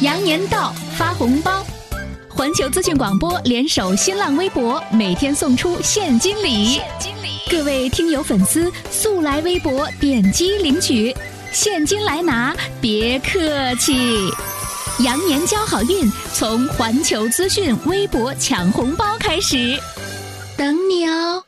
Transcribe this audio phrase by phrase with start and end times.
[0.00, 1.62] 羊年到，发红包！
[2.26, 6.64] 环球资讯广播联手新浪微博，每天送出现金礼。
[6.64, 11.14] 现金礼，各位听友粉丝速来微博点击领取，
[11.52, 14.30] 现金来拿，别客气。
[15.00, 19.78] 羊年交好运，从环球资讯微博抢红包开始，
[20.56, 21.44] 等你哦。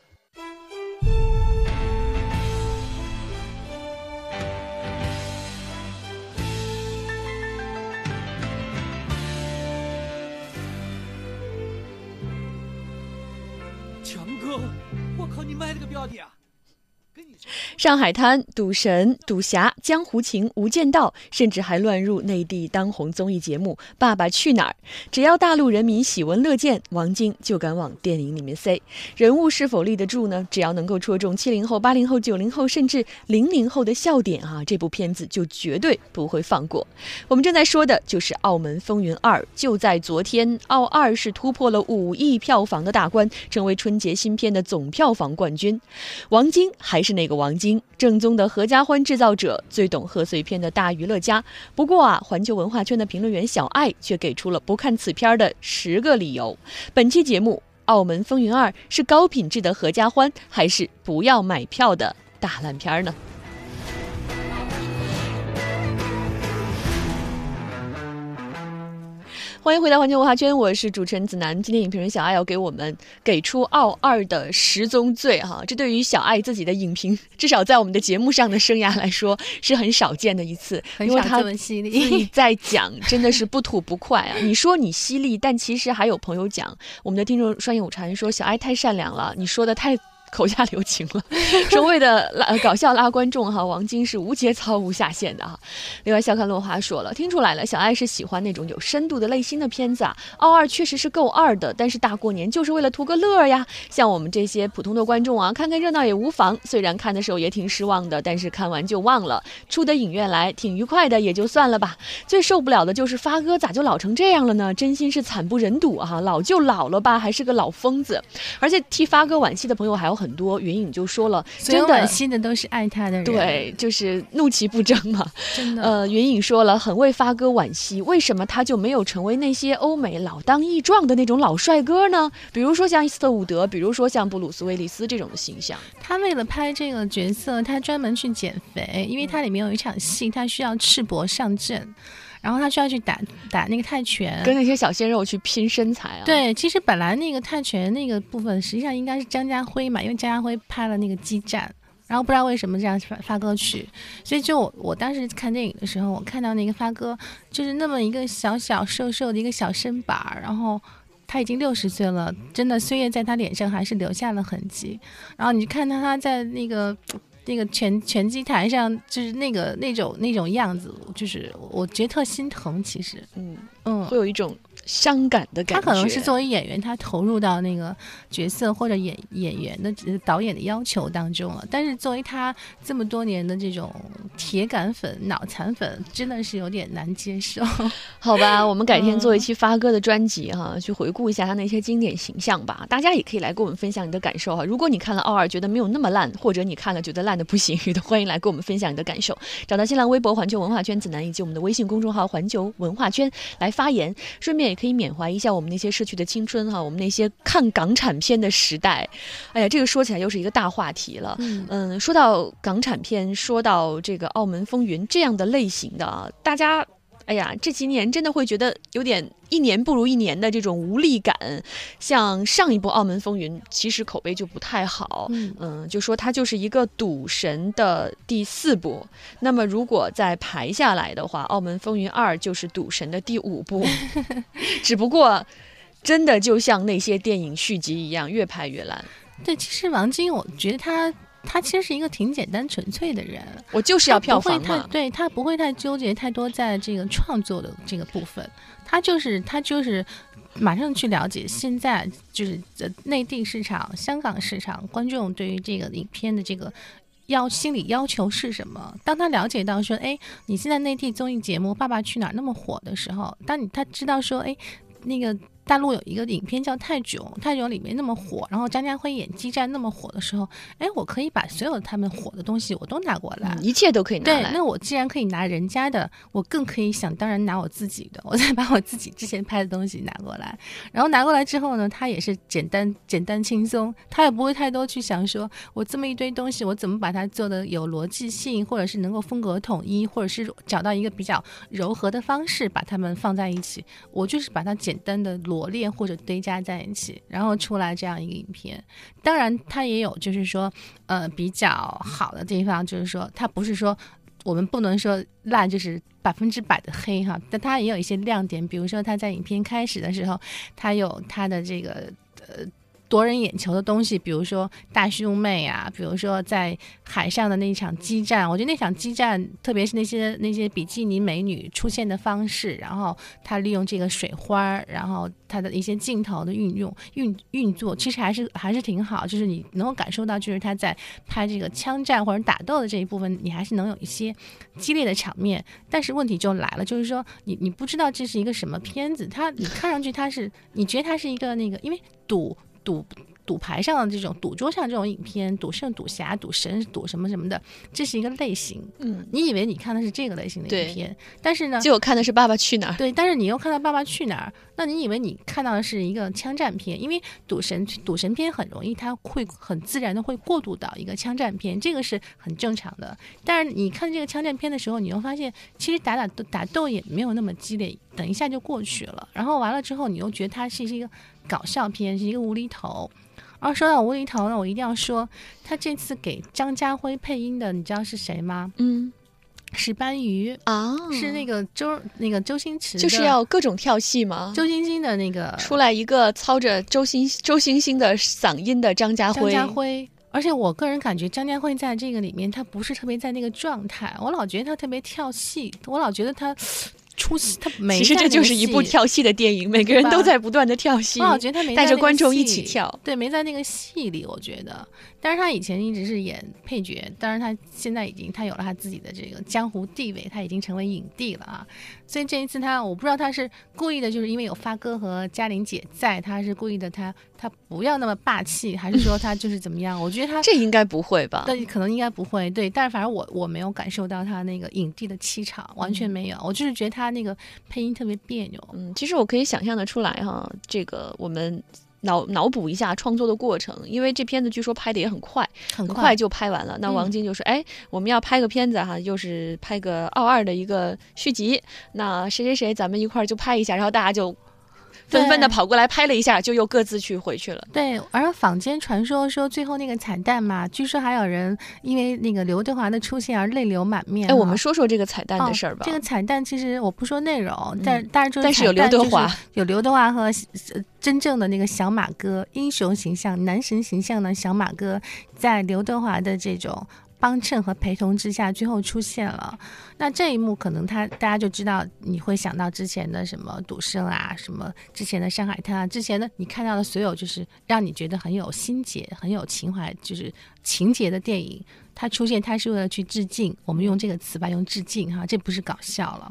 [17.83, 24.75] 上海滩、赌神、赌侠、江湖情、无间道，甚至还乱入内地当红综艺节目《爸爸去哪儿》。
[25.11, 28.81] 只要大陆人民喜闻乐见，王晶就敢往电影里面塞。
[29.17, 30.47] 人物是否立得住呢？
[30.49, 36.87] 只要能够戳中七零后、八零后、九零后，甚至零零后的笑点啊，这部片子就绝对不会放过。
[37.27, 39.41] 我们正在说的就是《澳门风云二》。
[39.57, 45.81] 就在昨天，《澳二》是突破了五亿票房的大关，成为春节新片的总票房冠军。
[46.29, 47.72] 王晶还是那个王晶。
[47.97, 51.43] 正宗的合家欢制造者，最懂贺岁片的大娱乐家。
[51.75, 56.57] 不过啊，环球文化圈的评论员小爱却给出了不看此片的十个理由。
[56.93, 63.13] 本期节目《澳门风云二》是高品质的合家欢，还是不要买票的大烂片呢？
[69.63, 71.63] 欢迎回到环球文化圈，我是主持人子楠。
[71.63, 84.35] 今天影评人小爱要给我们给出《傲二》的十宗罪哈，这对于小爱自己的影评，至少在我们的节目上的生涯来说是很少见的一次，因为他自己在讲真的是不吐不快啊。
[84.43, 89.97] 你说你犀利，但其实还有朋友讲，我们的听众双影午禅说小爱太善良了，你说的太。
[90.33, 91.21] 口下留情了，
[91.69, 95.57] 所谓的拉搞笑拉观众哈，王晶是无节操无下限的哈。
[96.05, 100.17] 另外，笑看落花说了，听出来了，小爱是喜欢那种有深度的类型的片子啊。
[100.37, 103.63] 傲二确实是够二的，但是大过年就是为了图个乐呀。
[103.91, 106.57] 像我们这些普通的观众啊，看看热闹也无妨。
[106.63, 109.43] 虽然看的时候也挺失望的，但是看完就忘了。
[109.69, 111.95] 出得影院来挺愉快的，也就算了吧。
[112.25, 114.73] 最受不了的就是发哥咋就老成这样了呢？
[114.73, 116.19] 真心是惨不忍睹啊！
[116.21, 118.19] 老就老了吧，还是个老疯子。
[118.59, 120.22] 而且替发哥惋惜的朋友还有很。
[120.23, 125.29] 很多云影就说了，真的惋惜的都是爱他的人，对，就是怒其不争嘛。
[125.53, 132.31] 真的，呃，云影说了，很为发哥惋惜，为什么他就没有成为那些欧美老当益壮的那种老帅哥呢？
[132.53, 135.77] 比如说像伊斯特伍德，比如说像布鲁斯威利斯这种的形象。
[136.01, 141.93] 他为了拍这个角色，他专门去减肥，因为他里面有一场戏，他需要赤膊上阵。
[142.43, 143.17] 然后他需要去打
[143.49, 146.23] 打那个泰拳，跟那些小鲜肉去拼身材啊。
[146.25, 151.73] 对，其实本来那个泰拳那个部分，实际上应该是张家辉嘛，因为张家辉拍了那个激战，
[152.05, 153.87] 然后不知道为什么这样发发歌曲，
[154.25, 157.17] 所以就我我当时看电影的时候，我看到那个发哥
[157.49, 160.81] 就是那么一个小小瘦瘦的一个小身板儿，然后
[161.25, 164.99] 他已经六十岁了，真的岁月在他脸上还是留下了痕迹。
[165.37, 166.95] 然后你看他他在那个。
[167.45, 172.83] 那个拳拳击台上，就是那个那种那种样子，就是我觉得特心疼。
[172.83, 174.55] 其实，嗯嗯，会有一种。
[174.85, 175.81] 伤感的感觉。
[175.81, 177.95] 他可能是作为演员，他投入到那个
[178.29, 179.93] 角色或者演演员的
[180.25, 181.65] 导演的要求当中了。
[181.69, 183.93] 但是作为他这么多年的这种
[184.35, 187.63] 铁杆粉、脑残粉，真的是有点难接受。
[188.19, 192.85] 好吧， 我们改天做一期发哥的专辑哈，去回顾一下他那些经典形象吧。
[192.89, 194.65] 大家也可以来跟我们分享你的感受哈。
[194.65, 199.37] 如果你看了《奥二》觉得没有那么烂，或者你看了觉得烂的不行， 欢迎来跟我们分享你的感受。
[199.65, 204.72] 找到新浪微博环球文化圈子南以及我们的微信公众号环球文化圈来发言，顺便。
[204.73, 209.07] 也可以缅怀一下我们那些逝去的青春哈，我们那些看港产片的时代。
[209.53, 211.37] 哎呀，这个说起来又是一个大话题了。
[211.69, 216.85] 嗯，说到港产片，说到这个《澳门风云》这样的类型的啊，大家。
[217.25, 221.33] 哎呀，这几年真的会觉得有点一年不如一年的这种无力感。
[221.99, 229.05] 像上一部《澳门风云》，其实口碑就不太好，嗯，就说它就是一个赌神的第四部。
[229.39, 233.85] 那么如果再排下来的话，《澳门风云二》就是赌神的第五部。
[234.83, 235.45] 只不过，
[236.01, 239.03] 真的就像那些电影续集一样，越拍越烂。
[239.43, 241.13] 对，其实王晶，我觉得他。
[241.43, 244.87] 他其实是一个挺简单纯粹的人，我就是要票房嘛。
[244.91, 248.49] 对他不会太纠结太多在这个创作的这个部分，
[248.85, 250.05] 他就是他就是
[250.55, 252.59] 马上去了解现在就是
[253.03, 256.71] 内地市场、香港市场观众对于这个影片的这个
[257.27, 258.95] 要心理要求是什么。
[259.03, 260.17] 当他了解到说，哎，
[260.47, 264.55] 你现在内地综艺节目《爸爸去哪儿》那么火的时候，当你他知道说，哎。
[265.05, 274.51] 那个大陆有一个影片叫《泰囧》，《泰囧》里面那么火，然后张家辉演激战那么火的时候，哎，我可以把所有他们火的东西我都拿过来，一切都可以拿对，来。
[274.51, 280.57] 那我既然可以拿人家的，我更可以想当然拿我自己的， 我再把我自己之前拍的东西拿过来，
[280.91, 298.83] 然后拿过来之后呢，他也是简单简单轻松，他也不会太多去想说我这么一堆东西，我怎么把它做的有逻辑性，或者是能够风格统一，或者是找到一个比较柔和的方式把它们放在一起，我就是把它简单的罗列或者堆加在一起，然后出来这样一个影片。
[299.21, 300.71] 当然，它也有就是说，
[301.05, 301.69] 呃，比较
[302.03, 303.97] 好的地方，就是说它不是说。
[304.43, 310.37] 我们不能说烂就是百分之百的黑哈，但它也有一些亮点，比如说它在影片开始的时候，
[310.75, 312.11] 它有它的这个
[312.47, 312.65] 呃。
[313.13, 334.35] 夺人眼球的东西，比如说大胸妹啊，比如说在海上的那一场激战，我觉得那场激战，特别是那些那些比基尼美女出现的方式，然后他利用这个水花，然后他的一些镜头的运用运运作，其实还是还是挺好，就是你能够感受到，就是他在拍这个枪战或者打斗的这一部分，你还是能有一些
[334.79, 335.63] 激烈的场面。
[335.87, 342.57] 但是问题就来了，就是说你你不知道这是一个什么片子，它你看上去它是你觉得它是一个那个，因为赌。
[342.83, 343.05] 赌
[343.45, 348.81] 赌牌上的这种赌桌上这种影片，赌圣、赌侠、赌神、赌什么什么的，这是一个类型。
[348.99, 352.93] 嗯，你以为你看的是这个类型的影片，但是呢，就我看的是《爸爸去哪儿》。
[352.97, 357.01] 对，但是你又看到《爸爸去哪儿》，那你以为你看到的是一个枪战片？
[357.01, 363.17] 因为赌神赌神片很容易，它会很自然的会过渡到一个枪战片，这个是很正常的。
[363.43, 369.27] 但是你看这个枪战片的时候，你又发现其实打打打斗也没有那么激烈，等一下就过去了。
[369.33, 371.09] 然后完了之后，你又觉得它是一个
[371.47, 373.09] 搞笑片，是一个无厘头。
[373.59, 375.27] 而说到无厘头呢，我一定要说，
[375.63, 378.73] 他这次给张家辉配音的，你知道是谁吗？
[378.75, 379.13] 嗯，
[379.71, 384.51] 石斑鱼啊，是那个周那个周星驰，就是要各种跳戏吗？
[384.53, 389.49] 周星星的那个出来一个操着周星周星星的嗓音的张家辉。
[389.49, 396.53] 张家辉，而且我个人感觉张家辉在这个里面，他不是特别在那个状态，我老觉得他特别跳戏，我老觉得他。
[397.15, 397.97] 出戏，他没。
[397.97, 401.21] 其实这就是一部跳戏的电影，每个人都在不断的跳戏。
[401.21, 404.25] 我觉得他没带着观众一起跳，对，没在那个戏里。
[404.25, 404.87] 我觉得，
[405.25, 411.65] 但是他以前一直是演配角，当然他现在已经他有了他自己的这个江湖地位，他已经成为影帝了啊。
[412.05, 419.97] 所以这一次他，我不知道他是故意的，就是因为有发哥和嘉玲姐在，他是故意的，他他不要那么霸气，还是说他就是怎么样？
[419.99, 421.45] 我觉得他这应该不会吧？
[421.47, 422.69] 对可能应该不会，对。
[422.69, 426.37] 但是反正我我没有感受到他那个影帝的气场，完全没有。
[426.43, 427.35] 我就是觉得他那个
[427.69, 428.61] 配音特别别扭。
[428.73, 431.63] 嗯，其实我可以想象的出来哈，这个我们。
[432.03, 436.77] 脑脑补一下创作的过程，因为这片子据说拍的也很快，很快就拍完了。
[436.79, 441.61] 那王晶就说：“哎，我们要拍个片子哈，又是拍个奥二的一个续集。
[441.93, 444.35] 那谁谁谁，咱们一块儿就拍一下。”然后大家就
[445.13, 447.63] 纷纷的跑过来拍了一下，就又各自去回去了。
[447.71, 454.29] 对，而坊间传说说最后那个彩蛋嘛，据说还有人因为那个刘德华的出现而泪流满面。
[454.29, 455.83] 哎，我们说说这个彩蛋的事儿吧。
[455.85, 460.31] 这个彩蛋其实我不说内容，但但是就是但是有刘德华，有刘德华和。
[460.99, 465.01] 真正的那个小马哥，英雄形象、男神形象的小马哥，
[465.35, 466.87] 在刘德华的这种
[467.23, 469.57] 帮衬和陪同之下，最后出现了。
[469.97, 480.29] 那这一幕可能他大家就知道，你会想到之前的什么赌圣啊，什么之前的上海滩啊，之前的你看到的所有，就是让你觉得很有心结、很有情怀，就是
[480.63, 481.63] 情节的电影，
[481.95, 483.55] 它出现，它是为了去致敬。
[483.63, 486.29] 我们用这个词吧，用致敬哈，这不是搞笑了。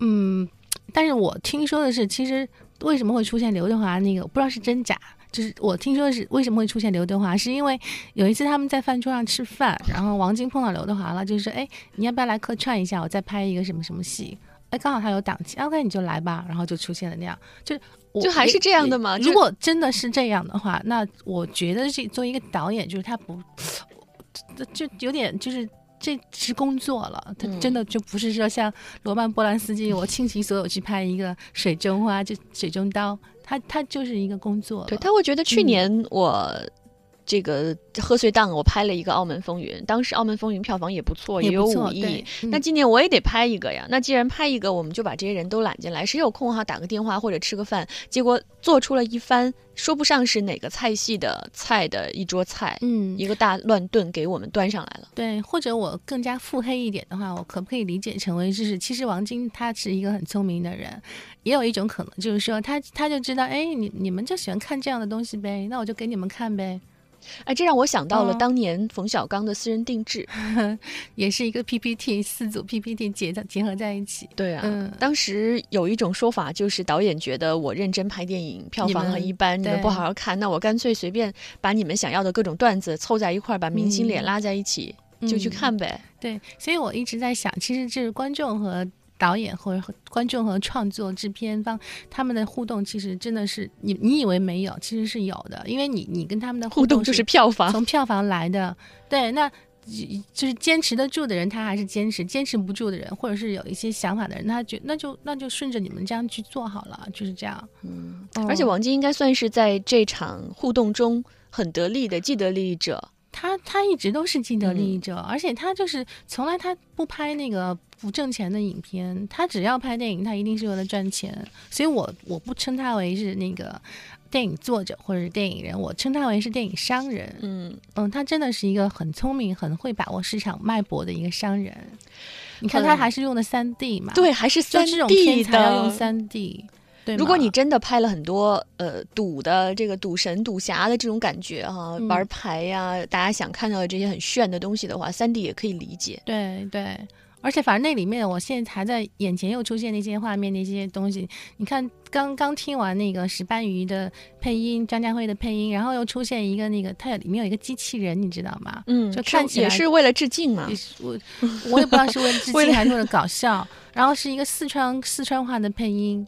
[0.00, 0.48] 嗯，
[0.90, 2.48] 但是我听说的是，其实。
[2.80, 4.22] 为什么会出现刘德华那个？
[4.22, 4.98] 我不知道是真假。
[5.34, 7.76] 就是我听说是为什么会出现刘德华，是因为
[8.12, 13.02] 有一次他们在饭桌上吃饭，然后王晶碰到刘德华了，就是说，哎，你要不要来客串一下？
[13.02, 14.38] 我再拍一个什么什么戏？
[14.70, 16.44] 哎，刚好他有档期，OK，你就来吧。
[16.46, 17.76] 然后就出现了那样，就
[18.22, 19.18] 就还是这样的吗？
[19.18, 23.36] 如果真的是这样的话，那我觉得这作为一个导演，就是他不，
[24.72, 25.68] 就有点就是。
[26.00, 28.70] 这是工作了，他真的就不是说像
[29.04, 34.84] 罗曼·波兰斯基，我倾其所有去拍一个水中花，就水中刀，他他就是一个工作。
[34.86, 36.50] 对他会觉得去年我。
[37.26, 42.24] 这个贺岁档我拍了一个《澳门风云》，当时《澳门风云》票房也不错，也有五亿。
[42.42, 43.86] 那今年我也得拍一个呀。
[43.88, 47.86] 那既然拍一个，我们就把这些人都揽进来，谁有空哈打个电话或者吃个饭。
[48.10, 55.08] 结果做出了一番说不上是哪个菜系的菜的一桌菜，嗯，一个大乱炖给我们端上来了。
[55.14, 61.00] 对，或者我更加腹黑一点的话，我可不可以理解成为就是其实王晶他是一个很聪明的人，
[61.42, 66.78] 也有一种可能就是说他他就知道，哎，你你们就喜欢看这样的东西呗，那我就给你们看呗。
[67.44, 70.26] 哎，这让我想到了嗯当年冯小刚的私人定制。
[71.14, 74.28] 也是一个 PPT 四组 PPT 结的结合在一起。
[74.34, 86.00] 对啊，嗯当时有一种说法，就是导演觉得我认真拍电影，票房很一般，你们对不好好看，那我干脆随便把你们想要的各种段子凑在一块儿，把明星脸嗯拉在一起，就去嗯看呗。
[86.20, 91.78] 对，所以我一直在想，其实这是观众和导演或者和观众和创作制片方
[92.10, 98.76] 他们的互动，其实真的是你你以为没有，其实是有的，因为你你跟他们的互动就是票房，从票房来的。
[99.08, 99.50] 对，那
[100.32, 107.68] 就是坚持得住的人，他还是坚持；坚持不住的人，或者是有一些想法的人，他觉那就那就顺着你们这样去做好了，就是这样。
[107.82, 113.10] 嗯，嗯而且王晶应该算是在这场互动中很得力的既得利益者。
[113.34, 121.36] 他他一直都是既得利嗯益者，而且他就是从来他不拍那个不挣钱的影片，他只要拍电影，他一定是为了赚钱。
[121.68, 123.80] 所以我我不称他为是那个
[124.30, 127.34] 电影作者或者是电影人，我称他为是电影商人。
[127.40, 131.76] 嗯，嗯，他真的是一个很聪明、很会把握市场脉搏的一个商人。
[132.60, 135.94] 你看他嗯还是用的三 D 嘛？，对，还是三就这种 D 片才要用的。
[135.94, 136.64] 三 D。
[137.04, 146.20] 对，如果你真的拍了很多呃赌的这个赌神赌侠的这种感觉哈、嗯玩牌呀、大家想看到的这些很炫的东西的话，三 D 也可以理解。
[146.24, 146.98] 对对，
[147.40, 151.28] 而且反正那里面，我现在还在眼前又出现那些画面、那些东西。
[151.58, 158.82] 你看，刚刚听完那个石斑鱼的配音，张家辉的配音，然后又出现一个那个，它有里面有一个机器人，你知道吗？
[158.86, 160.70] 嗯，就看起来也是为了致敬嘛
[161.00, 161.18] 我
[161.70, 163.66] 我也不知道是为了致敬 还是为了搞笑。
[163.92, 166.26] 然后是一个四川四川话的配音，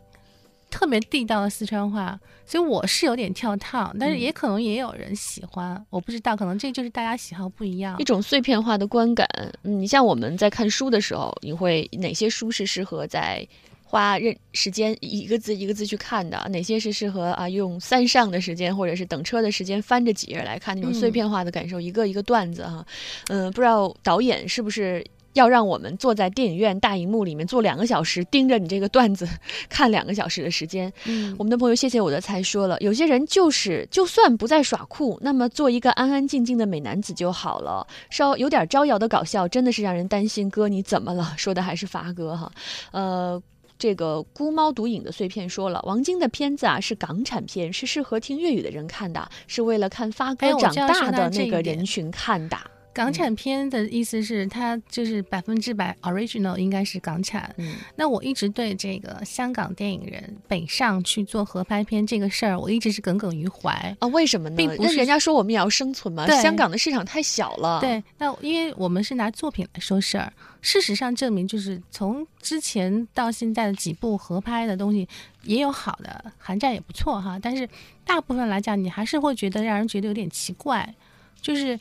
[0.76, 8.04] 特别地道的四川话，所以我是有点跳套，但是嗯也可能也有人喜欢，我不知道，可能这就是大家喜好不一样一。
[8.04, 9.26] 种碎片化的观感。
[9.62, 13.48] 嗯，你像我们在看书的时候，你会哪些书是适合在
[13.82, 16.36] 花认时间一个字一个字去看的？
[16.50, 22.84] 哪些是适合啊用三上的时间或者是等车的时间翻着几页来看那种嗯碎片化的感受，一个一个段子哈。
[23.28, 25.02] 嗯，不知道导演是不是。
[25.36, 29.28] 要让我们坐在电影院大荧幕里面坐两个小时，盯着你这个段子
[29.70, 37.86] 看两个小时的时间，嗯我们的朋友谢谢我的才说了，有些人就是就算不再耍酷，那么做一个安安静静的美男子就好了。
[38.10, 40.50] 稍有点招摇的搞笑，真的是让人担心。
[40.50, 41.34] 哥，你怎么了？
[41.36, 42.50] 说的还是发哥哈，
[42.92, 43.42] 呃。
[43.78, 52.56] 这个孤猫独影的碎片说了，王晶的片子啊是港产片，是适合听粤语的人看的，是为了看发哎哥长大的那个人群看的。
[52.96, 57.54] 港产片的意思是它就是百分之百 original 应该是港产。
[57.58, 63.94] 嗯那我一直对这个香港电影人北上去做合拍片这个事儿，我一直是耿耿于怀。
[64.00, 64.56] 啊，为什么呢？
[64.56, 75.06] 并不是人家说我们也要生存嘛，对香港的市场太小了。，对，那因为我们是拿作品来说事儿，事实上证明就是从之前到现在的几部合拍的东西，
[75.42, 77.68] 也有好的，韩战也不错哈，但是
[78.06, 80.94] 大部分来讲，你还是会觉得让人觉得有点奇怪，
[81.42, 81.78] 就是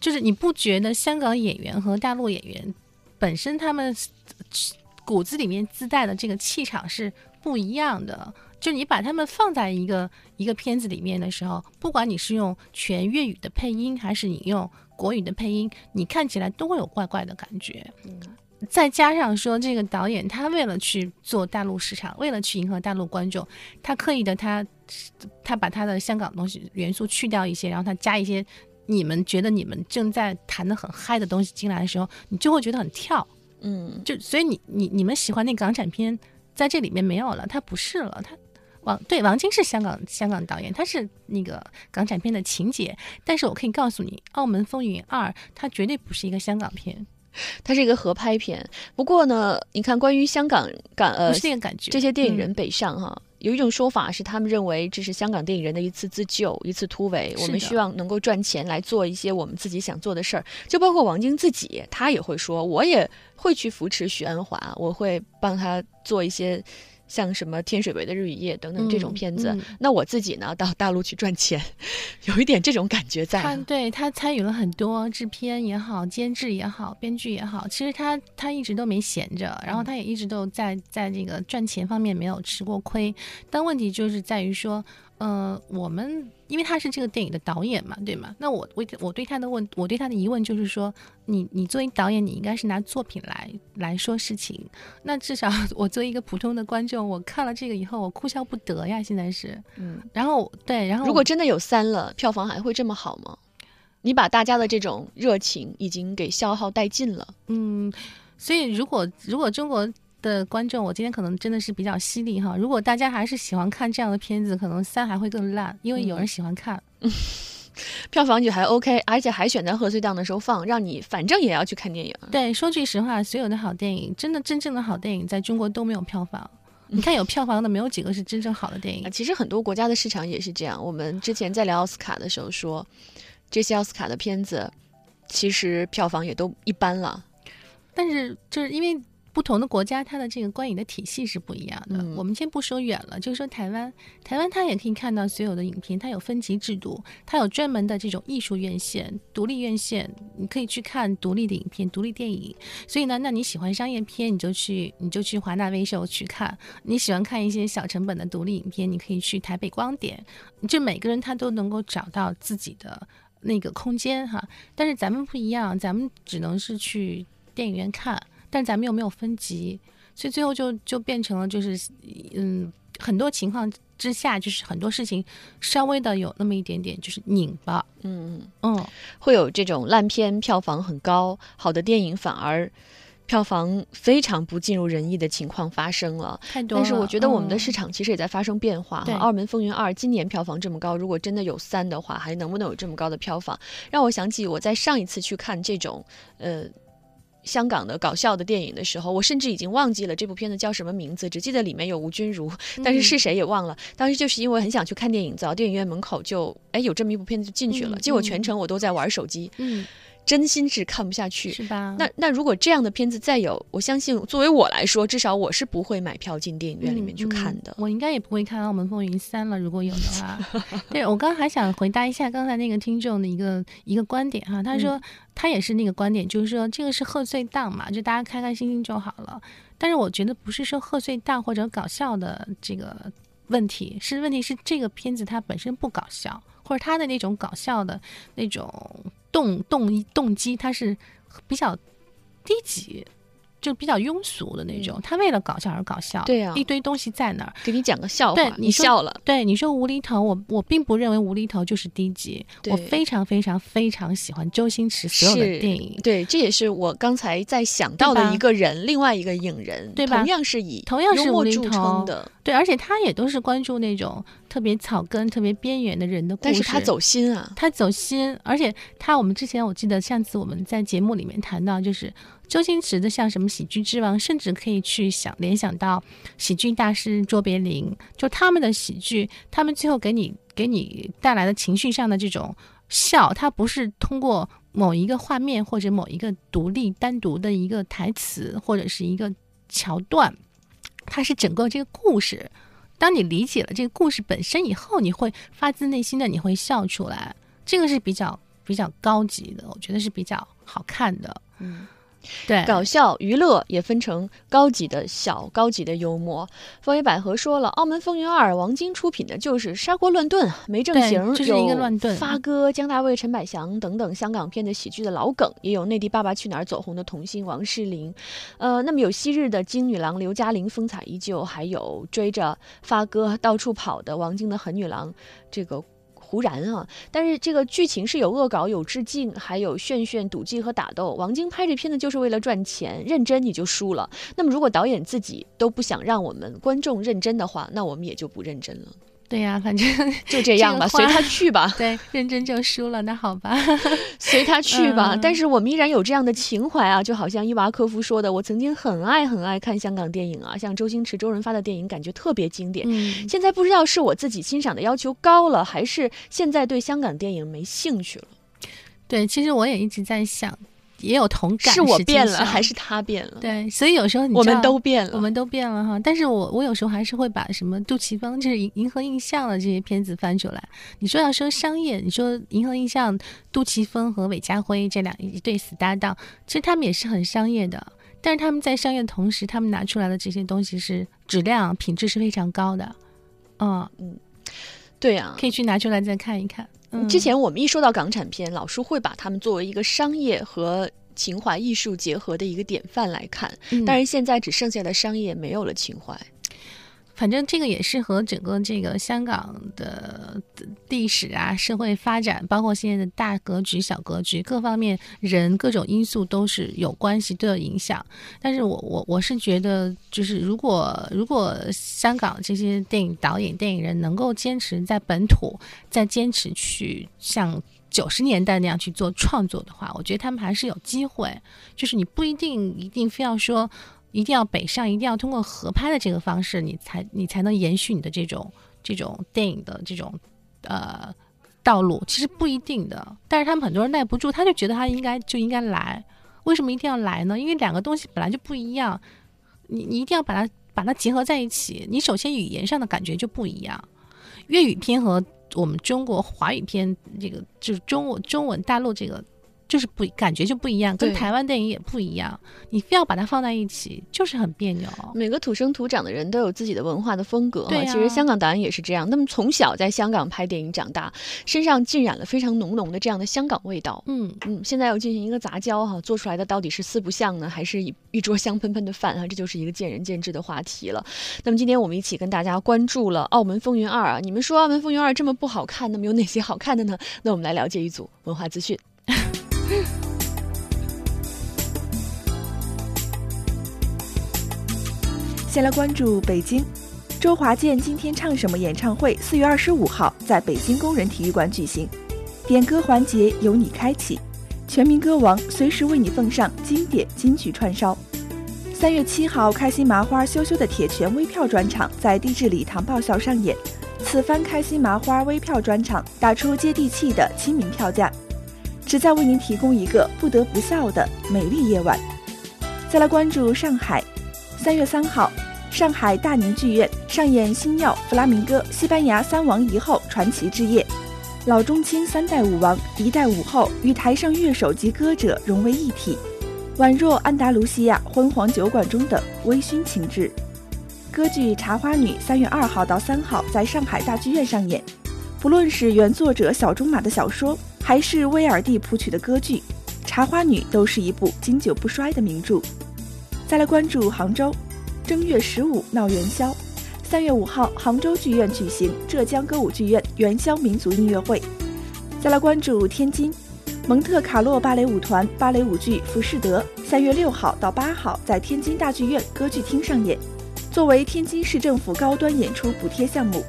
[0.00, 2.74] 就是你不觉得香港演员和大陆演员
[3.18, 3.94] 本身他们
[5.04, 8.32] 骨子里面自带的这个气场是不一样的？
[8.58, 17.84] 就你把他们放在一个一个片子里面的时候，不管你是用全粤语的配音，还是你用国语的配音，你看起来都会有怪怪的感觉。
[18.68, 23.46] 再加上说，这个导演他为了去做大陆市场，为了去迎合大陆观众，
[23.82, 24.64] 他刻意的他
[25.42, 28.44] 他把他的香港东西元素去掉一些，然后他加一些
[28.90, 33.26] 你们觉得你们正在谈的很嗨的东西进来的时候，你就会觉得很跳。
[33.60, 36.18] 嗯，就所以你你你们喜欢那港产片，
[36.54, 38.36] 在这里面没有了，它不是了，它
[38.82, 47.06] 王对王晶是香港香港导演，他是那个港产片的情节，但是我可以告诉你，《澳门风云二》它绝对不是一个香港片，
[47.62, 48.66] 它是一个合拍片。
[48.96, 51.90] 不过呢，你看关于香港港呃不是那个感觉。
[51.90, 53.22] 这些电影人嗯北上哈。
[53.40, 57.34] 有一种说法是，他们认为这是香港电影人的一次自救，一次突围。
[57.38, 66.62] 我们希望能够赚钱来做一些我们自己想做的事儿，就包括王晶自己，他也会说，我也会去扶持许鞍华，我会帮他做一些
[67.10, 69.48] 像什么《天水围的日与夜》等等这种嗯片子。
[69.48, 71.60] 嗯那我自己呢，到大陆去赚钱，
[72.26, 73.56] 有一点这种感觉在他啊。
[73.66, 83.12] 对他参与了很多制片也好、监制也好、编剧也好，其实他他一直都没闲着，然后他也一直都在在这个赚钱方面没有吃过亏。
[83.50, 84.84] 但问题就是在于说，
[85.20, 88.34] 呃，我们因为他是这个电影的导演嘛，对吗？
[88.38, 90.92] 那我我我对他的问，我对他的疑问就是说，
[91.26, 94.58] 你你作为导演，你应该是拿作品来来说事情。
[95.02, 99.62] 那至少我作为一个普通的观众，我看了这个以后，我哭笑不得呀，现在是。
[99.76, 103.36] 嗯，然后对，然后如果真的有三了，票房还会这么好吗？
[104.00, 107.28] 你把大家的这种热情已经给消耗殆尽了。
[107.48, 107.92] 嗯，
[108.38, 109.86] 所以如果如果中国
[110.22, 112.56] 的观众，我今天可能真的是比较犀利哈。
[112.56, 116.82] 如果大家还是喜欢看这样的片子，可能三还会更烂，因为有人喜欢看。
[118.10, 122.14] 票房就还 OK，而且还选在贺岁档的时候放，让你反正也要去看电影。
[122.30, 126.50] 对，说句实话，所有的好电影，真的真正的好电影，在中国都没有票房。
[126.88, 129.08] 你看有票房的，没有几个是真正好的电影。
[129.10, 130.84] 其实很多国家的市场也是这样。
[130.84, 132.84] 我们之前在聊奥斯卡的时候说，
[133.48, 134.70] 这些奥斯卡的片子，
[135.28, 137.24] 其实票房也都一般了。
[137.94, 139.00] 但是就是因为。
[139.32, 142.04] 不同的国家，它的这个观影的体系是不一样的。
[142.16, 143.92] 我们先不说远了，就说台湾，
[144.24, 152.54] 台湾它也可以看到所有的影片，它有分级制度，它有专门的这种艺术院线、独立院线，你可以去看独立的影片、独立电影。
[152.88, 160.24] 所以呢，那你喜欢商业片，你就去你就去华纳威秀去看；你喜欢看一些小成本的独立影片，你可以去台北光点。
[160.66, 163.06] 就每个人他都能够找到自己的
[163.42, 164.42] 那个空间哈。
[164.74, 168.20] 但是咱们不一样，咱们只能是去电影院看。
[168.50, 169.78] 但咱们又没有分级，
[170.14, 171.90] 所以最后就就变成了就是，
[172.34, 175.24] 嗯，很多情况之下，就是很多事情
[175.60, 178.84] 稍微的有那么一点点就是拧巴，嗯嗯，
[179.18, 182.70] 会有这种烂片票房很高，好的电影反而
[183.26, 186.40] 票房非常不尽如人意的情况发生了。
[186.50, 189.04] 太多但是我觉得我们的市场其实也在发生变化。
[189.04, 193.56] 哈，《澳门风云二》今年票房这么高，如果真的有三的话，还能不能有这么高的票房？
[193.88, 196.04] 让我想起我在上一次去看这种，
[196.38, 196.64] 呃。
[197.44, 202.50] 香港的搞笑的电影的时候，我甚至已经忘记了这部片子叫什么名字，只记得里面有吴君如，
[202.84, 203.76] 但是是谁也忘了。
[203.96, 209.50] 当时就是因为很想去看电影，走到电影院门口就哎有这么一部片子就进去了，结果全程我都在玩手机。
[209.58, 209.86] 嗯。
[210.30, 211.96] 真心是看不下去，是吧？
[211.98, 217.74] 那那如果这样的片子再有，我相信作为我来说，至少我是不会买票进电影院里面去看的。
[217.76, 220.38] 我应该也不会看《澳门风云三》了，如果有的话。
[220.88, 225.00] 对，我刚刚还想回答一下刚才那个听众的一个一个观点哈，他说
[225.34, 229.42] 他也是那个观点，就是说这个是贺岁档嘛，就大家开开心心就好了。
[229.78, 232.94] 但是我觉得不是说贺岁档或者搞笑的这个
[233.48, 238.00] 问题，是问题是这个片子它本身不搞笑，或者它的那种搞笑的
[238.36, 238.70] 那种。
[239.32, 240.96] 动动动机，它是
[241.46, 241.76] 比较
[242.44, 243.06] 低级。
[243.60, 249.14] 就比较庸俗的那种，他为了搞笑而搞笑，对呀，一堆东西在那儿，给你讲个笑话，你笑了。
[249.22, 260.16] 对你说无厘头，我我并不认为无厘头就是低级，我非常非常非常喜欢周星驰所有的电影，对，这也是我刚才在想到的一个人，另外一个影人，对吧？
[260.16, 272.12] 同样是以同样是无厘头的，对，而且他也都是关注那种特别草根、特别边缘的人的故事，但是他走心啊，他走心，而且他我们之前我记得上次我们在节目里面谈到就是。
[272.50, 276.02] 周星驰的像什么喜剧之王，甚至可以去想联想到
[276.36, 282.52] 喜剧大师卓别林，就他们的喜剧，他们最后给你给你带来的情绪上的这种
[282.88, 289.32] 笑，他不是通过某一个画面或者某一个独立单独的一个台词或者是一个
[289.68, 290.36] 桥段，
[291.10, 292.50] 它是整个这个故事。
[292.96, 297.34] 当你理解了这个故事本身以后，你会发自内心的你会笑出来，
[297.66, 301.86] 这个是比较比较高级的，我觉得是比较好看的，嗯。
[302.46, 306.46] 对，搞笑娱乐也分成高级的小、高级的幽默。
[306.82, 312.14] 风云百合说了，《澳门风云二》王晶出品的就是砂锅乱炖，没正形，就是一个乱炖。
[312.16, 318.14] 发哥、姜大卫、陈百祥等等香港片的喜剧的老梗，也有内地《爸爸去哪儿》走红的童星王诗龄。
[318.58, 325.12] 呃，那么有昔日的金女郎刘嘉玲，风采依旧，还有追着发哥到处跑的王晶的狠女郎，
[325.50, 325.82] 这个。
[326.30, 326.86] 胡然啊！
[327.10, 331.14] 但是这个剧情是有恶搞、有致敬，还有炫炫、赌技和打斗。
[331.14, 334.08] 王晶拍这片子就是为了赚钱，认真你就输了。
[334.36, 338.86] 那么如果导演自己都不想让我们观众认真的话，那我们也就不认真了。
[339.30, 339.86] 对呀，反正
[340.26, 341.72] 就这样吧，随他去吧。
[341.78, 343.56] 对，认真就输了，那好吧，
[344.18, 345.16] 随他去吧。
[345.22, 352.84] 但是我们依然有这样的情怀啊，就好像伊娃科夫说的：“我曾经很爱很爱看香港电影啊，像周星驰、周润发的电影，感觉特别经典。
[353.28, 358.24] 现在不知道是我自己欣赏的要求高了，还是现在对香港电影没兴趣了。”
[359.06, 360.58] 对，其实我也一直在想。
[361.00, 363.38] 也有同感，是我变了还是他变了？
[363.40, 365.98] 对，所以有时候我们都变了，我们都变了哈。
[365.98, 370.62] 但是我我有时候还是会把什么杜琪峰，就是银银河印象的这些片子翻出来。
[370.98, 373.18] 你说要说商业，你说银河印象，
[373.50, 377.84] 杜琪峰和韦家辉这两一对死搭档，其实他们也是很商业的。
[378.22, 382.94] 但是他们在商业的同时，他们拿出来的这些东西是质量品质是非常高的。
[383.58, 384.18] 嗯嗯，
[384.98, 386.68] 对呀，可以去拿出来再看一看。
[387.08, 393.52] 之前我们一说到港产片，老叔会把他们作为一个商业和情怀艺术结合的一个典范来看。
[393.86, 396.18] 但是现在只剩下的商业，没有了情怀。
[397.20, 400.40] 反正这个也是和整个这个香港的
[400.88, 408.02] 历史啊、社会发展，包括现在的大格局、小格局各方面人各种因素都是有关系，都有影响。
[408.40, 421.30] 但是我我我是觉得，就是如果如果香港这些电影导演、电影人能够坚持在本土，再坚持去像九十年代那样去做创作的话，我觉得他们还是有机会。
[421.76, 423.70] 就是你不一定一定非要说。
[424.12, 430.12] 一定要北上，一定要通过合拍的这个方式，你才你才能延续你的这种这种电影的这种
[430.62, 431.14] 呃
[431.62, 432.02] 道路。
[432.06, 436.04] 其实不一定的，但是他们很多人耐不住，他就觉得他应该就应该来。
[436.44, 437.38] 为什么一定要来呢？
[437.38, 439.00] 因为两个东西本来就不一样，
[439.68, 441.86] 你你一定要把它把它结合在一起。
[441.90, 443.82] 你首先语言上的感觉就不一样，
[444.48, 445.22] 粤语片和
[445.54, 449.22] 我们中国华语片这个就是中文中文大陆这个。
[449.70, 452.38] 就是不感觉就不一样，跟台湾电影也不一样。
[452.70, 454.88] 你非要把它放在一起，就是很别扭。
[455.14, 457.66] 每个土生土长的人都有自己的文化的风格。
[457.68, 459.08] 对，其实香港导演也是这样。
[459.08, 461.12] 那么从小在香港拍电影长大，
[461.46, 464.02] 身上浸染了非常浓浓的这样的香港味道。
[464.08, 469.24] 嗯嗯，现在要进行一个杂交哈，做出来的到底是四不像呢，还是一一桌香喷喷的饭啊？
[469.28, 471.04] 这就是一个见仁见智的话题了。
[471.44, 474.18] 那么今天我们一起跟大家关注了《澳门风云二》啊。
[474.20, 476.98] 你们说《澳门风云二》这么不好看，那么有哪些好看的呢？
[477.22, 478.76] 那我们来了解一组文化资讯。
[485.50, 486.62] 先来关注北京，
[487.18, 489.18] 周华健今天唱什么演唱会？
[489.20, 491.88] 四月二十五号在北京工人体育馆举行，
[492.46, 494.16] 点歌环节由你开启，
[494.68, 497.98] 全民歌王随时为你奉上经典金曲串烧。
[498.72, 503.56] 三月七号，开心麻花羞羞的铁拳微票专场在地质礼堂爆笑上演，
[504.04, 508.08] 此番开心麻花微票专场打出接地气的亲民票价。
[508.86, 511.98] 旨在为您提供一个不得不笑的美丽夜晚。
[512.88, 514.02] 再来关注上海，
[514.62, 515.32] 三月三号，
[515.70, 520.86] 上海大宁剧院上演星耀、弗拉明戈、西班牙三王一后传奇之夜，
[521.46, 526.18] 老中青三代舞王，一代舞后与台上乐手及歌者融为一体，
[526.76, 530.30] 宛若安达卢西亚昏黄酒馆中的微醺情致。
[531.10, 534.82] 歌剧《茶花女》三月二号到三号在上海大剧院上演，
[535.40, 537.56] 不论是原作者小仲马的小说。
[537.82, 539.56] 还是威尔第谱曲的歌剧
[540.06, 542.60] 《茶花女》都是一部经久不衰的名著。
[543.50, 544.54] 再来关注杭州，
[545.04, 546.54] 正月十五闹元宵，
[547.02, 551.42] 三月五号杭州剧院举行浙江歌舞剧院元宵民族音乐会。
[552.22, 553.34] 再来关注天津，
[553.88, 560.16] 蒙特卡洛芭蕾舞团芭蕾舞剧《浮士德》三月六号到八号在天津大剧院歌剧厅上演，
[560.70, 563.42] 作为天津市政府高端演出补贴项目。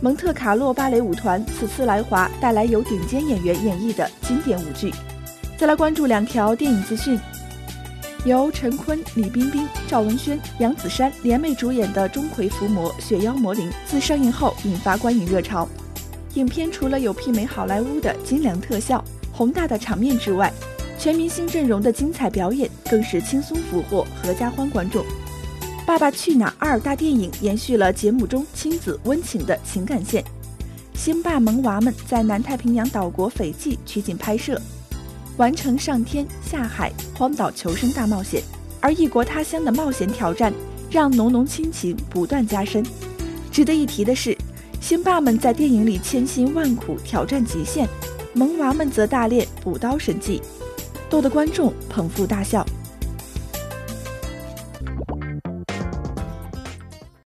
[0.00, 4.94] 蒙特卡洛芭蕾舞团此次来华，带来由顶尖演员演绎的经典舞剧。
[5.56, 7.18] 再来关注两条电影资讯：
[8.24, 15.68] 由陈坤、李冰冰、赵文轩、杨子姗联袂主演的钟馗伏魔·雪妖魔灵自上映后引发观影热潮。
[16.34, 19.02] 影片除了有媲美好莱坞的精良特效、
[19.32, 20.52] 宏大的场面之外，
[20.98, 25.02] 全明星阵容的精彩表演更是轻松俘获合家欢观众。
[25.86, 30.24] 《爸爸去哪儿二》大电影延续了节目中亲子温情的情感线，
[30.92, 34.60] 星爸萌娃们在南太平洋岛国斐济取景拍摄，
[35.38, 38.42] 完成上天下海荒岛求生大冒险。
[38.80, 40.52] 而异国他乡的冒险挑战
[40.88, 42.84] 让浓浓亲情不断加深。
[43.50, 44.36] 值得一提的是，
[44.80, 47.88] 星爸们在电影里千辛万苦挑战极限，
[48.34, 50.40] 萌娃们则大练补刀神技，
[51.10, 52.64] 逗得观众捧腹大笑。